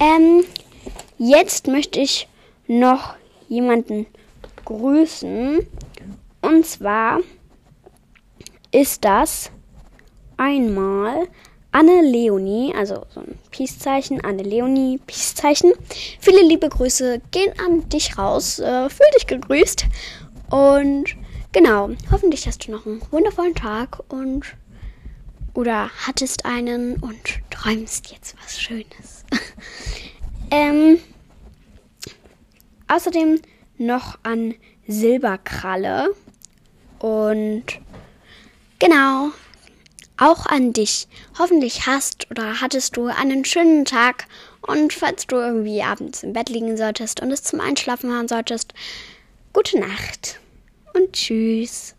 Ähm, 0.00 0.44
jetzt 1.18 1.66
möchte 1.66 2.00
ich 2.00 2.26
noch 2.66 3.16
jemanden 3.50 4.06
grüßen. 4.64 5.66
Und 6.40 6.66
zwar 6.66 7.20
ist 8.70 9.04
das 9.04 9.50
einmal 10.38 11.28
Anne 11.70 12.02
Leonie, 12.02 12.74
also 12.74 13.04
so 13.10 13.20
ein 13.20 13.38
Peace-Zeichen, 13.50 14.24
Anne 14.24 14.42
Leonie, 14.42 14.98
Peace-Zeichen. 15.06 15.72
Viele 16.20 16.42
liebe 16.42 16.68
Grüße 16.68 17.20
gehen 17.30 17.52
an 17.64 17.88
dich 17.88 18.16
raus. 18.16 18.58
Äh, 18.58 18.88
fühl 18.88 19.06
dich 19.14 19.26
gegrüßt. 19.26 19.84
Und 20.50 21.14
genau, 21.52 21.90
hoffentlich 22.10 22.46
hast 22.46 22.66
du 22.66 22.72
noch 22.72 22.86
einen 22.86 23.02
wundervollen 23.10 23.54
Tag 23.54 24.00
und 24.08 24.44
oder 25.54 25.90
hattest 26.06 26.44
einen 26.44 26.96
und 26.96 27.40
träumst 27.50 28.10
jetzt 28.12 28.36
was 28.42 28.60
Schönes. 28.60 29.24
ähm, 30.50 30.98
außerdem 32.86 33.40
noch 33.76 34.18
an 34.22 34.54
Silberkralle 34.86 36.14
und 36.98 37.64
genau, 38.78 39.30
auch 40.18 40.46
an 40.46 40.72
dich. 40.72 41.08
Hoffentlich 41.38 41.86
hast 41.86 42.30
oder 42.30 42.60
hattest 42.60 42.96
du 42.96 43.06
einen 43.06 43.44
schönen 43.44 43.84
Tag 43.84 44.26
und 44.62 44.92
falls 44.92 45.26
du 45.26 45.36
irgendwie 45.36 45.82
abends 45.82 46.22
im 46.22 46.32
Bett 46.32 46.48
liegen 46.48 46.76
solltest 46.76 47.20
und 47.20 47.30
es 47.30 47.42
zum 47.42 47.60
Einschlafen 47.60 48.10
hören 48.10 48.28
solltest, 48.28 48.74
gute 49.52 49.78
Nacht 49.78 50.40
und 50.94 51.12
tschüss. 51.12 51.94